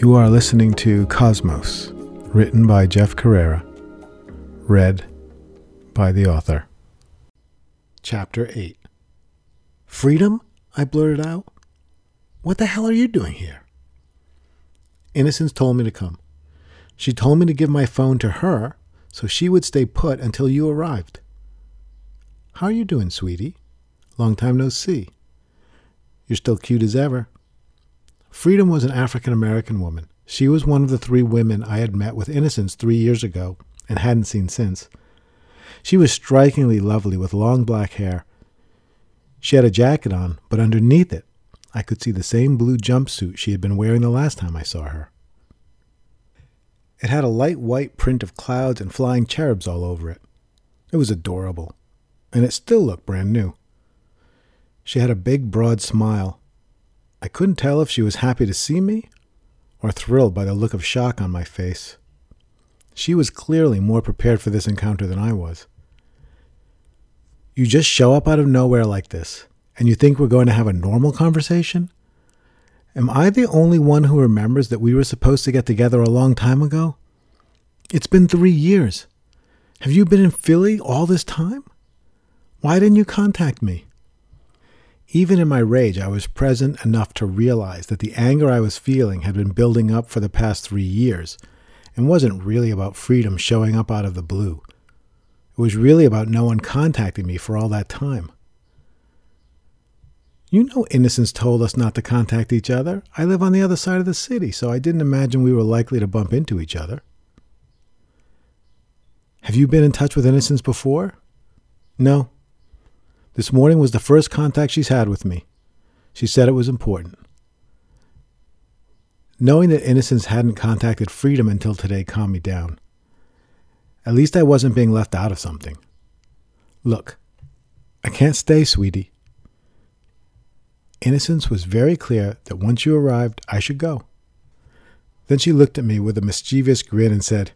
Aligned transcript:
You 0.00 0.14
are 0.14 0.30
listening 0.30 0.74
to 0.74 1.06
Cosmos, 1.06 1.90
written 2.32 2.68
by 2.68 2.86
Jeff 2.86 3.16
Carreira, 3.16 3.64
read 4.68 5.04
by 5.92 6.12
the 6.12 6.24
author. 6.24 6.68
Chapter 8.00 8.48
8 8.54 8.78
Freedom? 9.86 10.40
I 10.76 10.84
blurted 10.84 11.26
out. 11.26 11.52
What 12.42 12.58
the 12.58 12.66
hell 12.66 12.86
are 12.86 12.92
you 12.92 13.08
doing 13.08 13.32
here? 13.32 13.64
Innocence 15.14 15.50
told 15.50 15.76
me 15.76 15.82
to 15.82 15.90
come. 15.90 16.20
She 16.96 17.12
told 17.12 17.40
me 17.40 17.46
to 17.46 17.52
give 17.52 17.68
my 17.68 17.84
phone 17.84 18.18
to 18.18 18.30
her 18.30 18.76
so 19.12 19.26
she 19.26 19.48
would 19.48 19.64
stay 19.64 19.84
put 19.84 20.20
until 20.20 20.48
you 20.48 20.70
arrived. 20.70 21.18
How 22.52 22.68
are 22.68 22.72
you 22.72 22.84
doing, 22.84 23.10
sweetie? 23.10 23.56
Long 24.16 24.36
time 24.36 24.58
no 24.58 24.68
see. 24.68 25.08
You're 26.28 26.36
still 26.36 26.56
cute 26.56 26.84
as 26.84 26.94
ever. 26.94 27.28
Freedom 28.38 28.68
was 28.68 28.84
an 28.84 28.92
African 28.92 29.32
American 29.32 29.80
woman. 29.80 30.06
She 30.24 30.46
was 30.46 30.64
one 30.64 30.84
of 30.84 30.90
the 30.90 30.96
three 30.96 31.24
women 31.24 31.64
I 31.64 31.78
had 31.78 31.96
met 31.96 32.14
with 32.14 32.28
Innocence 32.28 32.76
three 32.76 32.94
years 32.94 33.24
ago 33.24 33.56
and 33.88 33.98
hadn't 33.98 34.26
seen 34.26 34.48
since. 34.48 34.88
She 35.82 35.96
was 35.96 36.12
strikingly 36.12 36.78
lovely 36.78 37.16
with 37.16 37.34
long 37.34 37.64
black 37.64 37.94
hair. 37.94 38.24
She 39.40 39.56
had 39.56 39.64
a 39.64 39.72
jacket 39.72 40.12
on, 40.12 40.38
but 40.50 40.60
underneath 40.60 41.12
it, 41.12 41.24
I 41.74 41.82
could 41.82 42.00
see 42.00 42.12
the 42.12 42.22
same 42.22 42.56
blue 42.56 42.76
jumpsuit 42.76 43.38
she 43.38 43.50
had 43.50 43.60
been 43.60 43.76
wearing 43.76 44.02
the 44.02 44.08
last 44.08 44.38
time 44.38 44.54
I 44.54 44.62
saw 44.62 44.84
her. 44.84 45.10
It 47.00 47.10
had 47.10 47.24
a 47.24 47.28
light 47.28 47.58
white 47.58 47.96
print 47.96 48.22
of 48.22 48.36
clouds 48.36 48.80
and 48.80 48.94
flying 48.94 49.26
cherubs 49.26 49.66
all 49.66 49.82
over 49.82 50.08
it. 50.10 50.22
It 50.92 50.96
was 50.96 51.10
adorable, 51.10 51.74
and 52.32 52.44
it 52.44 52.52
still 52.52 52.82
looked 52.82 53.04
brand 53.04 53.32
new. 53.32 53.56
She 54.84 55.00
had 55.00 55.10
a 55.10 55.16
big, 55.16 55.50
broad 55.50 55.80
smile. 55.80 56.37
I 57.20 57.28
couldn't 57.28 57.56
tell 57.56 57.80
if 57.80 57.90
she 57.90 58.02
was 58.02 58.16
happy 58.16 58.46
to 58.46 58.54
see 58.54 58.80
me 58.80 59.08
or 59.82 59.92
thrilled 59.92 60.34
by 60.34 60.44
the 60.44 60.54
look 60.54 60.74
of 60.74 60.84
shock 60.84 61.20
on 61.20 61.30
my 61.30 61.44
face. 61.44 61.96
She 62.94 63.14
was 63.14 63.30
clearly 63.30 63.80
more 63.80 64.02
prepared 64.02 64.40
for 64.40 64.50
this 64.50 64.66
encounter 64.66 65.06
than 65.06 65.18
I 65.18 65.32
was. 65.32 65.66
You 67.54 67.66
just 67.66 67.88
show 67.88 68.14
up 68.14 68.28
out 68.28 68.38
of 68.38 68.46
nowhere 68.46 68.84
like 68.84 69.08
this, 69.08 69.46
and 69.76 69.88
you 69.88 69.94
think 69.94 70.18
we're 70.18 70.28
going 70.28 70.46
to 70.46 70.52
have 70.52 70.66
a 70.66 70.72
normal 70.72 71.12
conversation? 71.12 71.90
Am 72.94 73.10
I 73.10 73.30
the 73.30 73.46
only 73.46 73.78
one 73.78 74.04
who 74.04 74.20
remembers 74.20 74.68
that 74.68 74.80
we 74.80 74.94
were 74.94 75.04
supposed 75.04 75.44
to 75.44 75.52
get 75.52 75.66
together 75.66 76.00
a 76.00 76.08
long 76.10 76.34
time 76.34 76.62
ago? 76.62 76.96
It's 77.92 78.06
been 78.06 78.28
three 78.28 78.52
years. 78.52 79.06
Have 79.80 79.92
you 79.92 80.04
been 80.04 80.22
in 80.24 80.30
Philly 80.30 80.78
all 80.78 81.06
this 81.06 81.24
time? 81.24 81.64
Why 82.60 82.78
didn't 82.78 82.96
you 82.96 83.04
contact 83.04 83.62
me? 83.62 83.86
Even 85.10 85.38
in 85.38 85.48
my 85.48 85.58
rage, 85.58 85.98
I 85.98 86.08
was 86.08 86.26
present 86.26 86.84
enough 86.84 87.14
to 87.14 87.26
realize 87.26 87.86
that 87.86 88.00
the 88.00 88.12
anger 88.14 88.50
I 88.50 88.60
was 88.60 88.76
feeling 88.76 89.22
had 89.22 89.34
been 89.34 89.52
building 89.52 89.90
up 89.90 90.08
for 90.10 90.20
the 90.20 90.28
past 90.28 90.68
three 90.68 90.82
years 90.82 91.38
and 91.96 92.08
wasn't 92.08 92.42
really 92.42 92.70
about 92.70 92.94
freedom 92.94 93.38
showing 93.38 93.74
up 93.74 93.90
out 93.90 94.04
of 94.04 94.14
the 94.14 94.22
blue. 94.22 94.62
It 95.56 95.60
was 95.60 95.76
really 95.76 96.04
about 96.04 96.28
no 96.28 96.44
one 96.44 96.60
contacting 96.60 97.26
me 97.26 97.38
for 97.38 97.56
all 97.56 97.70
that 97.70 97.88
time. 97.88 98.30
You 100.50 100.64
know, 100.64 100.86
Innocence 100.90 101.32
told 101.32 101.62
us 101.62 101.76
not 101.76 101.94
to 101.94 102.02
contact 102.02 102.52
each 102.52 102.70
other. 102.70 103.02
I 103.16 103.24
live 103.24 103.42
on 103.42 103.52
the 103.52 103.62
other 103.62 103.76
side 103.76 104.00
of 104.00 104.06
the 104.06 104.14
city, 104.14 104.50
so 104.50 104.70
I 104.70 104.78
didn't 104.78 105.00
imagine 105.00 105.42
we 105.42 105.52
were 105.52 105.62
likely 105.62 106.00
to 106.00 106.06
bump 106.06 106.32
into 106.32 106.60
each 106.60 106.76
other. 106.76 107.02
Have 109.42 109.56
you 109.56 109.66
been 109.66 109.84
in 109.84 109.92
touch 109.92 110.14
with 110.14 110.26
Innocence 110.26 110.62
before? 110.62 111.18
No. 111.98 112.30
This 113.38 113.52
morning 113.52 113.78
was 113.78 113.92
the 113.92 114.00
first 114.00 114.32
contact 114.32 114.72
she's 114.72 114.88
had 114.88 115.08
with 115.08 115.24
me. 115.24 115.44
She 116.12 116.26
said 116.26 116.48
it 116.48 116.58
was 116.58 116.68
important. 116.68 117.16
Knowing 119.38 119.70
that 119.70 119.88
Innocence 119.88 120.24
hadn't 120.24 120.54
contacted 120.56 121.08
Freedom 121.08 121.48
until 121.48 121.76
today 121.76 122.02
calmed 122.02 122.32
me 122.32 122.40
down. 122.40 122.80
At 124.04 124.14
least 124.14 124.36
I 124.36 124.42
wasn't 124.42 124.74
being 124.74 124.90
left 124.90 125.14
out 125.14 125.30
of 125.30 125.38
something. 125.38 125.76
Look, 126.82 127.16
I 128.02 128.08
can't 128.08 128.34
stay, 128.34 128.64
sweetie. 128.64 129.12
Innocence 131.00 131.48
was 131.48 131.62
very 131.62 131.96
clear 131.96 132.38
that 132.46 132.56
once 132.56 132.84
you 132.84 132.96
arrived, 132.96 133.40
I 133.48 133.60
should 133.60 133.78
go. 133.78 134.02
Then 135.28 135.38
she 135.38 135.52
looked 135.52 135.78
at 135.78 135.84
me 135.84 136.00
with 136.00 136.18
a 136.18 136.22
mischievous 136.22 136.82
grin 136.82 137.12
and 137.12 137.24
said, 137.24 137.52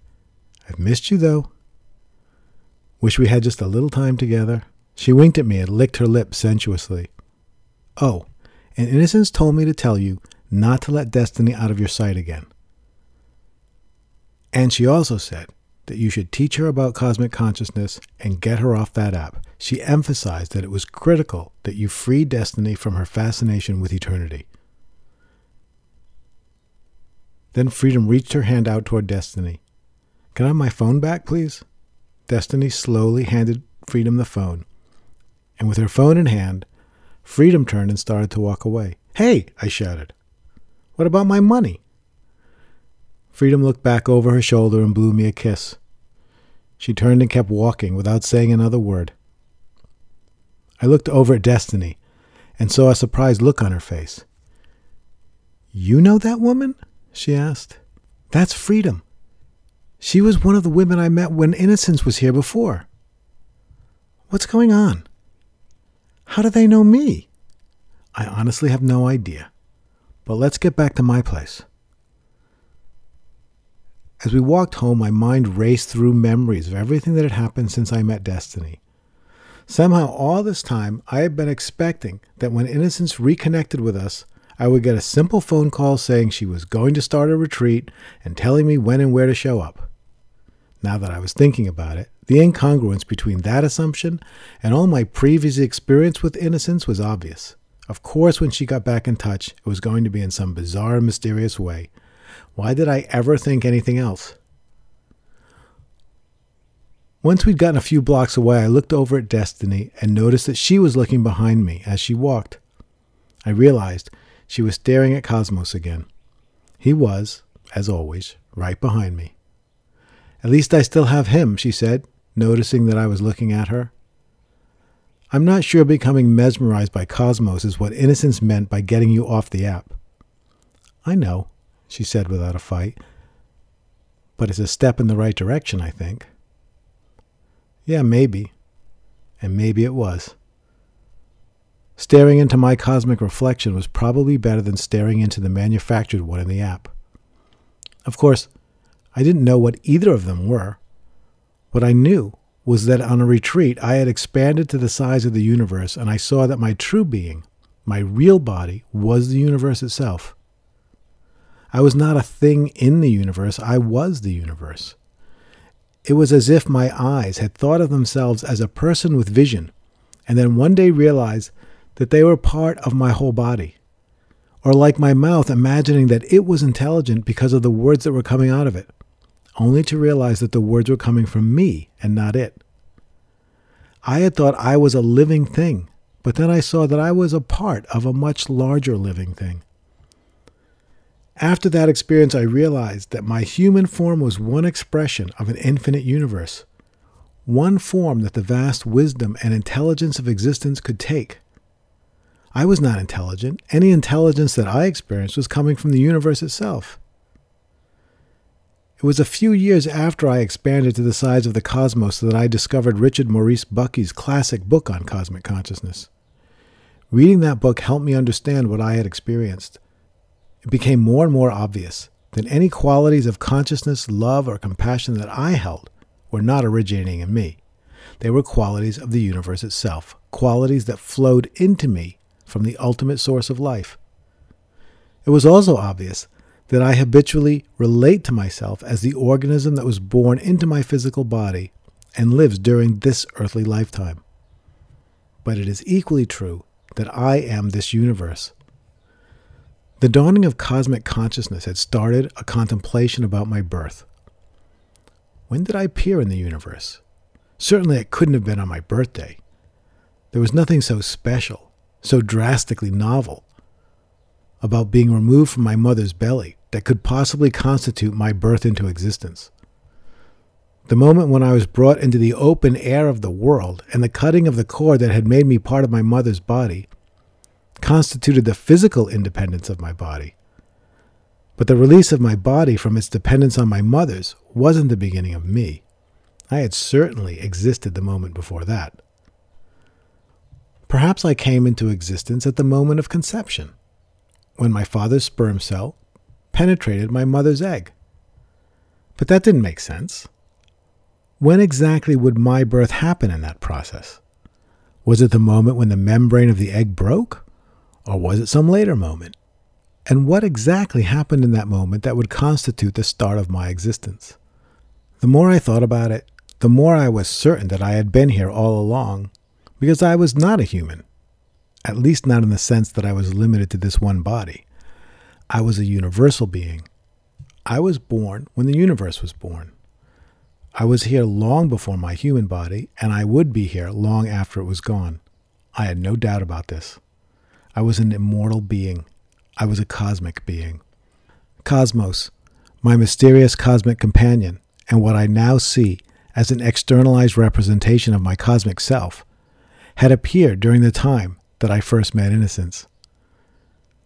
I've 0.69 0.78
missed 0.78 1.10
you, 1.10 1.16
though. 1.16 1.50
Wish 3.00 3.19
we 3.19 3.26
had 3.26 3.43
just 3.43 3.60
a 3.60 3.66
little 3.66 3.91
time 3.91 4.16
together. 4.16 4.62
She 4.94 5.12
winked 5.12 5.38
at 5.38 5.47
me 5.47 5.58
and 5.58 5.69
licked 5.69 5.97
her 5.98 6.06
lips 6.06 6.38
sensuously. 6.38 7.08
Oh, 8.00 8.26
and 8.76 8.88
Innocence 8.88 9.30
told 9.30 9.54
me 9.54 9.64
to 9.64 9.75
tell 9.75 9.98
you 9.98 10.20
not 10.50 10.82
to 10.82 10.92
let 10.92 11.10
Destiny 11.10 11.54
out 11.54 11.70
of 11.70 11.78
your 11.78 11.88
sight 11.88 12.16
again. 12.16 12.47
And 14.52 14.72
she 14.72 14.86
also 14.86 15.16
said 15.16 15.47
that 15.86 15.97
you 15.97 16.10
should 16.10 16.31
teach 16.31 16.56
her 16.56 16.66
about 16.66 16.94
cosmic 16.94 17.32
consciousness 17.32 18.00
and 18.20 18.41
get 18.41 18.58
her 18.58 18.76
off 18.76 18.92
that 18.92 19.14
app. 19.14 19.44
She 19.58 19.82
emphasized 19.82 20.52
that 20.52 20.64
it 20.64 20.70
was 20.70 20.84
critical 20.84 21.52
that 21.64 21.75
you 21.75 21.88
free 21.88 22.25
Destiny 22.25 22.75
from 22.75 22.94
her 22.94 23.06
fascination 23.06 23.81
with 23.81 23.92
eternity. 23.92 24.47
Then 27.54 27.69
Freedom 27.69 28.06
reached 28.06 28.32
her 28.32 28.42
hand 28.42 28.69
out 28.69 28.84
toward 28.84 29.06
Destiny. 29.06 29.60
Can 30.34 30.47
I 30.47 30.50
have 30.50 30.56
my 30.56 30.70
phone 30.70 31.00
back, 31.00 31.26
please? 31.26 31.64
Destiny 32.26 32.70
slowly 32.70 33.25
handed 33.25 33.62
Freedom 33.86 34.16
the 34.16 34.25
phone. 34.25 34.64
And 35.58 35.68
with 35.68 35.78
her 35.78 35.88
phone 35.88 36.16
in 36.16 36.26
hand, 36.26 36.66
Freedom 37.22 37.64
turned 37.64 37.90
and 37.90 37.98
started 37.98 38.30
to 38.32 38.40
walk 38.40 38.64
away. 38.64 38.96
Hey, 39.14 39.46
I 39.60 39.68
shouted. 39.68 40.12
What 40.96 41.06
about 41.06 41.26
my 41.26 41.40
money? 41.40 41.80
Freedom 43.30 43.62
looked 43.62 43.82
back 43.82 44.08
over 44.08 44.30
her 44.32 44.42
shoulder 44.42 44.82
and 44.82 44.94
blew 44.94 45.12
me 45.12 45.26
a 45.26 45.32
kiss. 45.32 45.76
She 46.76 46.92
turned 46.92 47.22
and 47.22 47.30
kept 47.30 47.48
walking 47.48 47.94
without 47.94 48.24
saying 48.24 48.52
another 48.52 48.78
word. 48.78 49.12
I 50.80 50.86
looked 50.86 51.08
over 51.08 51.34
at 51.34 51.42
Destiny 51.42 51.96
and 52.58 52.70
saw 52.70 52.90
a 52.90 52.94
surprised 52.94 53.40
look 53.40 53.62
on 53.62 53.72
her 53.72 53.80
face. 53.80 54.24
You 55.70 56.00
know 56.00 56.19
that 56.19 56.40
woman? 56.40 56.74
she 57.12 57.34
asked. 57.34 57.78
That's 58.30 58.52
Freedom. 58.52 59.02
She 59.98 60.20
was 60.20 60.42
one 60.42 60.56
of 60.56 60.64
the 60.64 60.69
women 60.69 60.98
I 60.98 61.08
met 61.08 61.30
when 61.30 61.54
Innocence 61.54 62.04
was 62.04 62.19
here 62.19 62.32
before. 62.32 62.86
What's 64.28 64.46
going 64.46 64.72
on? 64.72 65.06
How 66.32 66.41
do 66.41 66.48
they 66.48 66.66
know 66.66 66.82
me? 66.82 67.28
I 68.15 68.25
honestly 68.25 68.70
have 68.70 68.81
no 68.81 69.06
idea. 69.06 69.53
But 70.25 70.37
let's 70.37 70.56
get 70.56 70.75
back 70.75 70.94
to 70.94 71.03
my 71.03 71.20
place. 71.20 71.65
As 74.25 74.32
we 74.32 74.41
walked 74.41 74.76
home, 74.76 74.98
my 74.98 75.10
mind 75.10 75.59
raced 75.59 75.91
through 75.91 76.15
memories 76.15 76.69
of 76.69 76.75
everything 76.75 77.16
that 77.16 77.22
had 77.25 77.32
happened 77.32 77.70
since 77.70 77.93
I 77.93 78.03
met 78.03 78.25
Destiny. 78.25 78.81
Somehow, 79.66 80.06
all 80.06 80.43
this 80.43 80.62
time, 80.62 81.03
I 81.09 81.20
had 81.20 81.37
been 81.37 81.50
expecting 81.50 82.20
that 82.38 82.50
when 82.50 82.66
Innocence 82.66 83.20
reconnected 83.20 83.81
with 83.81 83.94
us, 83.94 84.25
I 84.59 84.69
would 84.69 84.82
get 84.82 84.94
a 84.94 85.03
simple 85.03 85.43
phone 85.43 85.70
call 85.70 85.99
saying 85.99 86.31
she 86.31 86.47
was 86.47 86.64
going 86.64 86.94
to 86.94 87.03
start 87.03 87.28
a 87.28 87.37
retreat 87.37 87.91
and 88.25 88.38
telling 88.38 88.66
me 88.66 88.78
when 88.78 89.03
and 89.03 89.12
where 89.12 89.26
to 89.26 89.34
show 89.34 89.60
up. 89.60 89.91
Now 90.82 90.98
that 90.98 91.10
I 91.10 91.19
was 91.19 91.32
thinking 91.32 91.69
about 91.69 91.97
it, 91.97 92.10
the 92.26 92.38
incongruence 92.38 93.06
between 93.06 93.38
that 93.43 93.65
assumption 93.65 94.20
and 94.62 94.75
all 94.75 94.87
my 94.87 95.04
previous 95.04 95.59
experience 95.59 96.22
with 96.22 96.37
Innocence 96.37 96.87
was 96.87 97.00
obvious. 97.00 97.54
Of 97.88 98.03
course, 98.03 98.41
when 98.41 98.50
she 98.50 98.66
got 98.66 98.84
back 98.84 99.06
in 99.06 99.16
touch, 99.16 99.48
it 99.48 99.66
was 99.66 99.81
going 99.81 100.04
to 100.04 100.10
be 100.10 100.22
in 100.22 100.31
some 100.31 100.54
bizarre 100.54 101.00
mysterious 101.00 101.59
way. 101.59 101.91
Why 102.55 102.75
did 102.75 102.88
I 102.88 103.06
ever 103.11 103.37
think 103.37 103.64
anything 103.64 103.99
else? 103.99 104.34
Once 107.23 107.46
we'd 107.46 107.58
gotten 107.58 107.76
a 107.76 107.81
few 107.81 108.02
blocks 108.02 108.37
away, 108.37 108.58
I 108.58 108.67
looked 108.67 108.93
over 108.93 109.17
at 109.19 109.29
Destiny 109.29 109.93
and 110.00 110.12
noticed 110.12 110.46
that 110.46 110.56
she 110.56 110.79
was 110.79 110.96
looking 110.96 111.23
behind 111.23 111.64
me 111.64 111.82
as 111.87 112.00
she 112.00 112.14
walked. 112.14 112.58
I 113.46 113.50
realized 113.50 114.11
she 114.49 114.62
was 114.62 114.75
staring 114.75 115.14
at 115.14 115.23
Cosmos 115.23 115.75
again. 115.75 116.06
He 116.79 116.93
was, 116.93 117.43
as 117.76 117.88
always, 117.88 118.34
right 118.56 118.81
behind 118.81 119.17
me. 119.17 119.34
At 120.44 120.50
least 120.50 120.75
I 120.75 120.83
still 120.83 121.05
have 121.05 121.29
him, 121.29 121.56
she 121.56 121.71
said, 121.71 122.05
noticing 122.35 122.87
that 122.87 122.99
I 122.99 123.06
was 123.06 123.23
looking 123.23 123.53
at 123.53 123.69
her. 123.69 123.93
I'm 125.33 125.44
not 125.44 125.65
sure 125.65 125.85
becoming 125.85 126.35
mesmerized 126.35 126.93
by 126.93 127.05
Cosmos 127.05 127.65
is 127.65 127.81
what 127.81 127.93
innocence 127.93 128.43
meant 128.43 128.69
by 128.69 128.81
getting 128.81 129.11
you 129.11 129.27
off 129.27 129.49
the 129.49 129.65
app. 129.65 129.94
I 131.06 131.15
know, 131.15 131.49
she 131.89 132.05
said 132.05 132.29
without 132.29 132.55
a 132.55 132.59
fight. 132.59 132.99
But 134.37 134.50
it's 134.50 134.59
a 134.59 134.67
step 134.67 135.00
in 135.00 135.06
the 135.06 135.17
right 135.17 135.35
direction, 135.35 135.81
I 135.81 135.91
think. 135.91 136.27
Yeah, 137.85 138.03
maybe. 138.03 138.53
And 139.41 139.56
maybe 139.56 139.85
it 139.85 139.94
was. 139.94 140.35
Staring 141.97 142.39
into 142.39 142.56
my 142.56 142.75
cosmic 142.75 143.21
reflection 143.21 143.75
was 143.75 143.87
probably 143.87 144.37
better 144.37 144.61
than 144.61 144.77
staring 144.77 145.21
into 145.21 145.41
the 145.41 145.49
manufactured 145.49 146.23
one 146.23 146.41
in 146.41 146.49
the 146.49 146.61
app. 146.61 146.89
Of 148.05 148.17
course, 148.17 148.49
I 149.14 149.23
didn't 149.23 149.44
know 149.44 149.59
what 149.59 149.79
either 149.82 150.12
of 150.12 150.25
them 150.25 150.49
were. 150.49 150.79
What 151.70 151.85
I 151.85 151.93
knew 151.93 152.37
was 152.64 152.87
that 152.87 153.00
on 153.00 153.20
a 153.20 153.26
retreat 153.26 153.82
I 153.82 153.94
had 153.94 154.09
expanded 154.09 154.69
to 154.69 154.79
the 154.79 154.88
size 154.88 155.25
of 155.25 155.35
the 155.35 155.43
universe 155.43 155.97
and 155.97 156.09
I 156.09 156.17
saw 156.17 156.47
that 156.47 156.59
my 156.59 156.75
true 156.75 157.05
being, 157.05 157.44
my 157.85 157.99
real 157.99 158.38
body, 158.38 158.85
was 158.93 159.29
the 159.29 159.38
universe 159.38 159.82
itself. 159.82 160.35
I 161.73 161.81
was 161.81 161.94
not 161.94 162.17
a 162.17 162.23
thing 162.23 162.69
in 162.69 163.00
the 163.00 163.11
universe, 163.11 163.59
I 163.59 163.79
was 163.79 164.20
the 164.20 164.32
universe. 164.32 164.94
It 166.05 166.15
was 166.15 166.32
as 166.32 166.50
if 166.50 166.69
my 166.69 166.93
eyes 166.99 167.38
had 167.38 167.55
thought 167.55 167.81
of 167.81 167.91
themselves 167.91 168.44
as 168.44 168.61
a 168.61 168.69
person 168.69 169.17
with 169.17 169.29
vision, 169.29 169.70
and 170.26 170.37
then 170.37 170.56
one 170.56 170.75
day 170.75 170.91
realized 170.91 171.50
that 171.97 172.11
they 172.11 172.25
were 172.25 172.37
part 172.37 172.79
of 172.79 172.93
my 172.93 173.11
whole 173.11 173.32
body. 173.32 173.76
Or 174.65 174.73
like 174.73 174.99
my 174.99 175.15
mouth 175.15 175.50
imagining 175.50 176.08
that 176.08 176.31
it 176.32 176.44
was 176.44 176.62
intelligent 176.62 177.25
because 177.25 177.53
of 177.53 177.62
the 177.62 177.70
words 177.70 178.05
that 178.05 178.12
were 178.12 178.23
coming 178.23 178.50
out 178.50 178.67
of 178.67 178.76
it, 178.76 178.88
only 179.58 179.82
to 179.84 179.99
realize 179.99 180.40
that 180.40 180.52
the 180.52 180.60
words 180.60 180.88
were 180.88 180.96
coming 180.96 181.26
from 181.26 181.54
me 181.54 181.88
and 182.02 182.14
not 182.14 182.37
it. 182.37 182.62
I 184.04 184.20
had 184.20 184.34
thought 184.34 184.54
I 184.56 184.76
was 184.76 184.94
a 184.94 185.00
living 185.00 185.46
thing, 185.46 185.88
but 186.22 186.37
then 186.37 186.50
I 186.50 186.60
saw 186.60 186.87
that 186.87 187.00
I 187.00 187.12
was 187.12 187.32
a 187.32 187.40
part 187.40 187.87
of 187.87 188.04
a 188.04 188.12
much 188.12 188.49
larger 188.49 188.96
living 188.96 189.34
thing. 189.34 189.62
After 191.37 191.69
that 191.70 191.88
experience, 191.88 192.34
I 192.34 192.43
realized 192.43 193.10
that 193.10 193.25
my 193.25 193.43
human 193.43 193.87
form 193.87 194.20
was 194.20 194.38
one 194.38 194.64
expression 194.64 195.31
of 195.38 195.49
an 195.49 195.56
infinite 195.56 196.05
universe, 196.05 196.64
one 197.44 197.78
form 197.78 198.20
that 198.20 198.34
the 198.34 198.43
vast 198.43 198.87
wisdom 198.87 199.37
and 199.43 199.52
intelligence 199.52 200.19
of 200.19 200.28
existence 200.28 200.81
could 200.81 200.98
take. 200.98 201.38
I 202.55 202.64
was 202.64 202.81
not 202.81 202.98
intelligent. 202.98 203.62
Any 203.70 203.90
intelligence 203.90 204.55
that 204.56 204.69
I 204.69 204.84
experienced 204.84 205.37
was 205.37 205.48
coming 205.48 205.75
from 205.75 205.90
the 205.90 206.00
universe 206.00 206.43
itself. 206.43 206.98
It 209.02 209.06
was 209.06 209.19
a 209.19 209.25
few 209.25 209.50
years 209.50 209.88
after 209.88 210.28
I 210.28 210.38
expanded 210.38 210.94
to 210.94 211.02
the 211.02 211.12
size 211.12 211.44
of 211.44 211.54
the 211.54 211.60
cosmos 211.60 212.20
that 212.20 212.37
I 212.37 212.46
discovered 212.46 213.00
Richard 213.00 213.28
Maurice 213.28 213.64
Bucke's 213.64 214.12
classic 214.12 214.62
book 214.62 214.90
on 214.90 215.02
cosmic 215.02 215.43
consciousness. 215.43 216.08
Reading 217.10 217.40
that 217.40 217.58
book 217.58 217.81
helped 217.81 218.04
me 218.04 218.14
understand 218.14 218.70
what 218.70 218.81
I 218.81 218.94
had 218.94 219.04
experienced 219.04 219.81
it 220.62 220.70
became 220.70 221.00
more 221.00 221.25
and 221.25 221.32
more 221.32 221.50
obvious 221.50 222.10
that 222.31 222.46
any 222.46 222.69
qualities 222.69 223.26
of 223.26 223.40
consciousness, 223.40 224.08
love, 224.08 224.46
or 224.46 224.56
compassion 224.56 225.14
that 225.14 225.28
I 225.28 225.52
held 225.52 225.90
were 226.31 226.40
not 226.40 226.64
originating 226.64 227.19
in 227.19 227.34
me. 227.34 227.56
They 228.20 228.31
were 228.31 228.44
qualities 228.44 228.98
of 228.98 229.10
the 229.10 229.20
universe 229.20 229.64
itself, 229.64 230.14
qualities 230.31 230.84
that 230.84 231.00
flowed 231.00 231.50
into 231.56 231.88
me 231.88 232.19
from 232.46 232.62
the 232.62 232.76
ultimate 232.76 233.19
source 233.19 233.50
of 233.50 233.58
life. 233.58 233.98
It 235.26 235.31
was 235.31 235.44
also 235.44 235.76
obvious 235.76 236.28
that 236.72 236.80
I 236.80 236.94
habitually 236.94 237.66
relate 237.76 238.24
to 238.24 238.32
myself 238.32 238.82
as 238.82 239.02
the 239.02 239.12
organism 239.12 239.74
that 239.74 239.84
was 239.84 239.98
born 239.98 240.38
into 240.38 240.66
my 240.66 240.80
physical 240.80 241.22
body 241.22 241.70
and 242.16 242.32
lives 242.32 242.58
during 242.58 243.00
this 243.00 243.26
earthly 243.34 243.62
lifetime. 243.62 244.24
But 245.44 245.58
it 245.58 245.69
is 245.69 245.86
equally 245.86 246.24
true 246.24 246.64
that 246.96 247.14
I 247.14 247.36
am 247.36 247.69
this 247.69 247.92
universe. 247.92 248.54
The 250.00 250.08
dawning 250.08 250.46
of 250.46 250.56
cosmic 250.56 251.04
consciousness 251.04 251.66
had 251.66 251.76
started 251.76 252.32
a 252.38 252.44
contemplation 252.44 253.22
about 253.22 253.48
my 253.48 253.60
birth. 253.60 254.06
When 255.48 255.64
did 255.64 255.76
I 255.76 255.82
appear 255.82 256.22
in 256.22 256.30
the 256.30 256.38
universe? 256.38 257.02
Certainly 257.58 257.98
it 257.98 258.10
couldn't 258.10 258.32
have 258.32 258.44
been 258.44 258.58
on 258.58 258.69
my 258.69 258.80
birthday. 258.80 259.36
There 260.30 260.40
was 260.40 260.54
nothing 260.54 260.80
so 260.80 261.02
special, 261.02 261.70
so 262.00 262.22
drastically 262.22 262.90
novel, 262.90 263.44
about 264.62 264.90
being 264.90 265.12
removed 265.12 265.50
from 265.50 265.64
my 265.64 265.76
mother's 265.76 266.14
belly 266.14 266.56
that 266.72 266.84
could 266.84 267.02
possibly 267.02 267.50
constitute 267.50 268.12
my 268.12 268.32
birth 268.32 268.66
into 268.66 268.88
existence. 268.88 269.50
The 270.88 270.96
moment 270.96 271.28
when 271.28 271.42
I 271.42 271.52
was 271.52 271.66
brought 271.66 271.98
into 271.98 272.19
the 272.19 272.34
open 272.34 272.76
air 272.76 273.08
of 273.08 273.20
the 273.20 273.30
world 273.30 273.84
and 273.92 274.02
the 274.02 274.08
cutting 274.08 274.48
of 274.48 274.56
the 274.56 274.64
cord 274.64 274.98
that 275.00 275.12
had 275.12 275.28
made 275.28 275.46
me 275.46 275.58
part 275.58 275.84
of 275.84 275.90
my 275.90 276.02
mother's 276.02 276.40
body 276.40 276.88
constituted 277.80 278.44
the 278.44 278.54
physical 278.54 279.08
independence 279.08 279.70
of 279.70 279.80
my 279.80 279.92
body. 279.92 280.34
But 281.56 281.66
the 281.66 281.76
release 281.76 282.10
of 282.10 282.20
my 282.20 282.34
body 282.34 282.76
from 282.76 282.96
its 282.96 283.08
dependence 283.08 283.58
on 283.58 283.69
my 283.69 283.82
mother's 283.82 284.34
wasn't 284.54 284.88
the 284.88 284.96
beginning 284.96 285.34
of 285.34 285.44
me. 285.44 285.82
I 286.50 286.58
had 286.58 286.74
certainly 286.74 287.40
existed 287.40 287.94
the 287.94 288.00
moment 288.00 288.34
before 288.34 288.64
that. 288.64 289.00
Perhaps 290.88 291.24
I 291.24 291.34
came 291.34 291.66
into 291.66 291.88
existence 291.88 292.46
at 292.46 292.56
the 292.56 292.64
moment 292.64 292.98
of 292.98 293.08
conception, 293.08 293.72
when 294.56 294.72
my 294.72 294.84
father's 294.84 295.24
sperm 295.24 295.60
cell 295.60 295.96
penetrated 296.52 297.10
my 297.10 297.25
mother's 297.25 297.62
egg. 297.62 297.93
But 299.16 299.28
that 299.28 299.43
didn't 299.43 299.62
make 299.62 299.81
sense. 299.81 300.28
When 301.38 301.60
exactly 301.60 302.14
would 302.14 302.38
my 302.38 302.64
birth 302.64 302.93
happen 302.93 303.31
in 303.31 303.40
that 303.40 303.60
process? 303.60 304.20
Was 305.04 305.20
it 305.20 305.32
the 305.32 305.38
moment 305.38 305.76
when 305.76 305.88
the 305.88 305.96
membrane 305.96 306.50
of 306.50 306.58
the 306.58 306.70
egg 306.70 306.94
broke? 306.94 307.44
Or 308.06 308.19
was 308.19 308.38
it 308.38 308.46
some 308.46 308.69
later 308.69 308.94
moment? 308.94 309.37
And 310.06 310.26
what 310.26 310.44
exactly 310.44 311.02
happened 311.02 311.44
in 311.44 311.52
that 311.52 311.69
moment 311.69 312.02
that 312.02 312.16
would 312.16 312.31
constitute 312.31 312.94
the 312.94 313.05
start 313.05 313.38
of 313.38 313.50
my 313.50 313.69
existence? 313.69 314.37
The 315.20 315.28
more 315.28 315.50
I 315.50 315.58
thought 315.58 315.82
about 315.82 316.10
it, 316.10 316.28
the 316.58 316.69
more 316.69 316.96
I 316.96 317.08
was 317.08 317.28
certain 317.28 317.69
that 317.69 317.82
I 317.82 317.93
had 317.93 318.10
been 318.10 318.31
here 318.31 318.50
all 318.50 318.81
along, 318.81 319.31
because 319.78 320.02
I 320.02 320.16
was 320.16 320.37
not 320.37 320.60
a 320.60 320.64
human, 320.64 321.05
at 321.84 321.96
least 321.96 322.26
not 322.26 322.43
in 322.43 322.50
the 322.50 322.58
sense 322.58 322.90
that 322.93 323.05
I 323.05 323.12
was 323.12 323.34
limited 323.34 323.70
to 323.70 323.76
this 323.76 324.00
one 324.00 324.22
body. 324.22 324.64
I 325.54 325.60
was 325.60 325.78
a 325.78 325.84
universal 325.84 326.46
being. 326.46 326.88
I 327.66 327.78
was 327.78 327.99
born 327.99 328.46
when 328.54 328.64
the 328.64 328.78
universe 328.78 329.20
was 329.20 329.34
born. 329.34 329.72
I 330.75 330.87
was 330.87 331.02
here 331.02 331.25
long 331.25 331.69
before 331.69 331.99
my 331.99 332.14
human 332.14 332.46
body, 332.46 332.88
and 333.02 333.12
I 333.12 333.26
would 333.26 333.52
be 333.52 333.66
here 333.66 333.90
long 333.90 334.26
after 334.26 334.60
it 334.60 334.64
was 334.64 334.81
gone. 334.81 335.20
I 335.76 335.84
had 335.84 335.99
no 335.99 336.16
doubt 336.16 336.40
about 336.40 336.69
this. 336.69 336.99
I 337.76 337.82
was 337.82 337.99
an 337.99 338.12
immortal 338.12 338.62
being. 338.62 339.04
I 339.58 339.66
was 339.66 339.78
a 339.78 339.84
cosmic 339.84 340.46
being. 340.46 340.81
Cosmos, 341.64 342.31
my 342.81 342.96
mysterious 342.96 343.55
cosmic 343.55 343.98
companion, 343.98 344.58
and 344.88 345.02
what 345.02 345.16
I 345.16 345.26
now 345.26 345.58
see 345.58 345.98
as 346.34 346.50
an 346.50 346.62
externalized 346.62 347.37
representation 347.37 348.14
of 348.14 348.22
my 348.22 348.37
cosmic 348.37 348.81
self, 348.81 349.22
had 349.96 350.12
appeared 350.12 350.60
during 350.60 350.81
the 350.81 350.90
time 350.90 351.38
that 351.58 351.70
I 351.70 351.81
first 351.81 352.14
met 352.14 352.32
Innocence, 352.32 352.87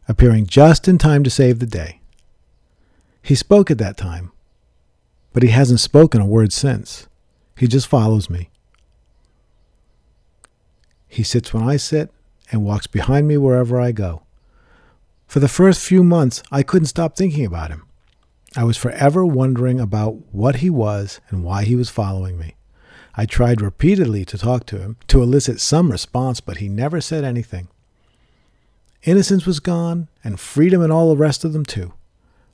appearing 0.09 0.47
just 0.47 0.89
in 0.89 0.99
time 0.99 1.25
to 1.25 1.31
save 1.31 1.59
the 1.59 1.67
day. 1.67 2.01
He 3.23 3.35
spoke 3.35 3.71
at 3.71 3.79
that 3.79 3.97
time, 3.97 4.33
but 5.33 5.43
he 5.43 5.51
hasn't 5.51 5.81
spoken 5.81 6.21
a 6.21 6.27
word 6.27 6.53
since. 6.53 7.09
He 7.57 7.67
just 7.67 7.87
follows 7.87 8.31
me. 8.31 8.51
He 11.09 11.23
sits 11.23 11.53
when 11.53 11.63
I 11.63 11.77
sit, 11.77 12.11
and 12.51 12.65
walks 12.65 12.87
behind 12.87 13.27
me 13.27 13.37
wherever 13.37 13.81
I 13.81 13.93
go. 13.93 14.23
For 15.27 15.41
the 15.41 15.49
first 15.49 15.81
few 15.81 16.05
months, 16.05 16.43
I 16.53 16.63
couldn't 16.63 16.87
stop 16.87 17.17
thinking 17.17 17.45
about 17.45 17.71
him. 17.71 17.85
I 18.55 18.65
was 18.65 18.77
forever 18.77 19.25
wondering 19.27 19.81
about 19.81 20.17
what 20.33 20.57
he 20.57 20.71
was 20.71 21.21
and 21.29 21.43
why 21.43 21.65
he 21.65 21.75
was 21.75 21.91
following 21.91 22.39
me. 22.39 22.55
I 23.17 23.27
tried 23.27 23.61
repeatedly 23.61 24.25
to 24.27 24.39
talk 24.39 24.67
to 24.67 24.79
him, 24.79 24.97
to 25.09 25.23
elicit 25.23 25.61
some 25.61 25.91
response, 25.91 26.41
but 26.41 26.59
he 26.59 26.69
never 26.69 27.01
said 27.01 27.25
anything. 27.25 27.69
Innocence 29.07 29.47
was 29.47 29.61
gone, 29.61 30.09
and 30.23 30.39
freedom 30.39 30.83
and 30.83 30.93
all 30.93 31.09
the 31.09 31.17
rest 31.17 31.43
of 31.45 31.55
them 31.55 31.65
too. 31.65 31.95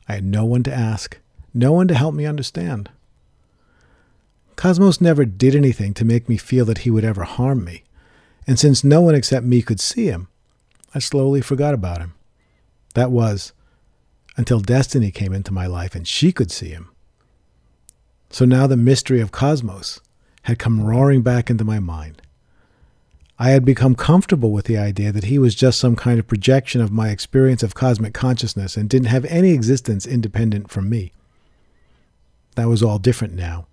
I 0.09 0.15
had 0.15 0.25
no 0.25 0.45
one 0.45 0.63
to 0.63 0.73
ask, 0.73 1.19
no 1.53 1.73
one 1.73 1.89
to 1.89 1.95
help 1.95 2.15
me 2.15 2.27
understand. 2.27 2.91
Cosmos 4.55 5.01
never 5.01 5.25
did 5.25 5.57
anything 5.57 5.93
to 5.95 6.05
make 6.05 6.29
me 6.29 6.37
feel 6.37 6.65
that 6.67 6.79
he 6.79 6.91
would 6.91 7.05
ever 7.05 7.25
harm 7.25 7.65
me 7.65 7.83
and 8.47 8.59
since 8.59 8.83
no 8.83 9.01
one 9.01 9.15
except 9.15 9.47
me 9.47 9.63
could 9.63 9.81
see 9.81 10.07
him, 10.07 10.29
I 10.95 10.99
slowly 10.99 11.41
forgot 11.41 11.75
about 11.75 11.99
him. 11.99 12.15
That 12.95 13.11
was 13.11 13.53
until 14.37 14.61
Destiny 14.61 15.11
came 15.11 15.33
into 15.33 15.53
my 15.53 15.67
life 15.67 15.95
and 15.95 16.07
she 16.07 16.33
could 16.33 16.51
see 16.51 16.71
him. 16.71 16.91
So 18.31 18.45
now 18.45 18.67
the 18.67 18.77
mystery 18.77 19.21
of 19.21 19.31
Cosmos 19.31 20.01
had 20.43 20.59
come 20.59 20.83
roaring 20.83 21.23
back 21.23 21.51
into 21.51 21.65
my 21.65 21.79
mind. 21.79 22.21
I 23.39 23.51
had 23.51 23.65
become 23.65 23.95
comfortable 23.95 24.53
with 24.53 24.67
the 24.67 24.79
idea 24.79 25.11
that 25.13 25.25
he 25.25 25.39
was 25.39 25.55
just 25.55 25.81
some 25.81 25.97
kind 25.97 26.19
of 26.19 26.29
projection 26.29 26.81
of 26.81 26.93
my 26.93 27.09
experience 27.09 27.63
of 27.63 27.75
cosmic 27.75 28.15
consciousness 28.15 28.77
and 28.77 28.89
didn't 28.89 29.09
have 29.09 29.25
any 29.25 29.51
existence 29.51 30.07
independent 30.07 30.71
from 30.71 30.89
me. 30.89 31.13
That 32.55 32.69
was 32.69 32.83
all 32.83 32.99
different 32.99 33.35
now. 33.35 33.67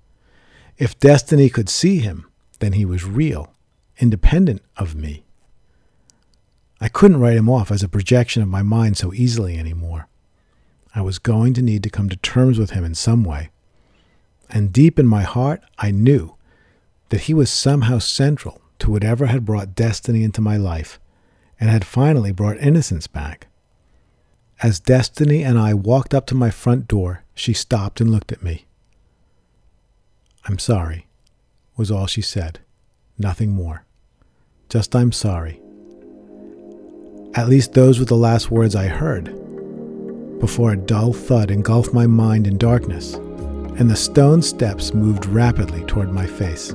If 0.77 0.99
Destiny 0.99 1.49
could 1.49 1.69
see 1.69 1.99
him, 1.99 2.25
then 2.59 2.73
he 2.73 2.85
was 2.85 3.03
real 3.03 3.53
independent 3.99 4.61
of 4.77 4.95
me. 4.95 5.23
I 6.79 6.87
couldn't 6.87 7.19
write 7.19 7.35
him 7.35 7.49
off 7.49 7.71
as 7.71 7.83
a 7.83 7.89
projection 7.89 8.41
of 8.41 8.47
my 8.47 8.63
mind 8.63 8.97
so 8.97 9.13
easily 9.13 9.57
anymore. 9.57 10.07
I 10.95 11.01
was 11.01 11.19
going 11.19 11.53
to 11.55 11.61
need 11.61 11.83
to 11.83 11.89
come 11.89 12.07
to 12.09 12.15
terms 12.15 12.57
with 12.57 12.71
him 12.71 12.85
in 12.85 12.95
some 12.95 13.25
way. 13.25 13.49
And 14.49 14.73
deep 14.73 14.97
in 14.97 15.05
my 15.05 15.23
heart, 15.23 15.61
I 15.77 15.91
knew 15.91 16.35
that 17.09 17.21
he 17.21 17.33
was 17.33 17.49
somehow 17.49 17.99
central 17.99 18.61
to 18.79 18.91
whatever 18.91 19.27
had 19.27 19.45
brought 19.45 19.75
destiny 19.75 20.23
into 20.23 20.41
my 20.41 20.57
life 20.57 20.99
and 21.59 21.69
had 21.69 21.85
finally 21.85 22.31
brought 22.31 22.57
innocence 22.57 23.07
back. 23.07 23.47
As 24.61 24.79
Destiny 24.79 25.43
and 25.43 25.57
I 25.57 25.73
walked 25.73 26.13
up 26.13 26.25
to 26.27 26.35
my 26.35 26.49
front 26.49 26.87
door, 26.87 27.23
she 27.33 27.53
stopped 27.53 28.01
and 28.01 28.11
looked 28.11 28.31
at 28.31 28.43
me. 28.43 28.65
I'm 30.45 30.59
sorry, 30.59 31.07
was 31.77 31.91
all 31.91 32.07
she 32.07 32.21
said, 32.21 32.59
nothing 33.17 33.51
more. 33.51 33.85
Just 34.67 34.95
I'm 34.95 35.11
sorry. 35.11 35.61
At 37.35 37.47
least 37.47 37.73
those 37.73 37.99
were 37.99 38.05
the 38.05 38.15
last 38.15 38.51
words 38.51 38.75
I 38.75 38.87
heard. 38.87 39.33
before 40.39 40.71
a 40.71 40.77
dull 40.77 41.13
thud 41.13 41.51
engulfed 41.51 41.93
my 41.93 42.07
mind 42.07 42.47
in 42.47 42.57
darkness, 42.57 43.15
and 43.15 43.89
the 43.89 43.95
stone 43.95 44.41
steps 44.41 44.93
moved 44.93 45.25
rapidly 45.25 45.83
toward 45.85 46.11
my 46.11 46.25
face. 46.25 46.73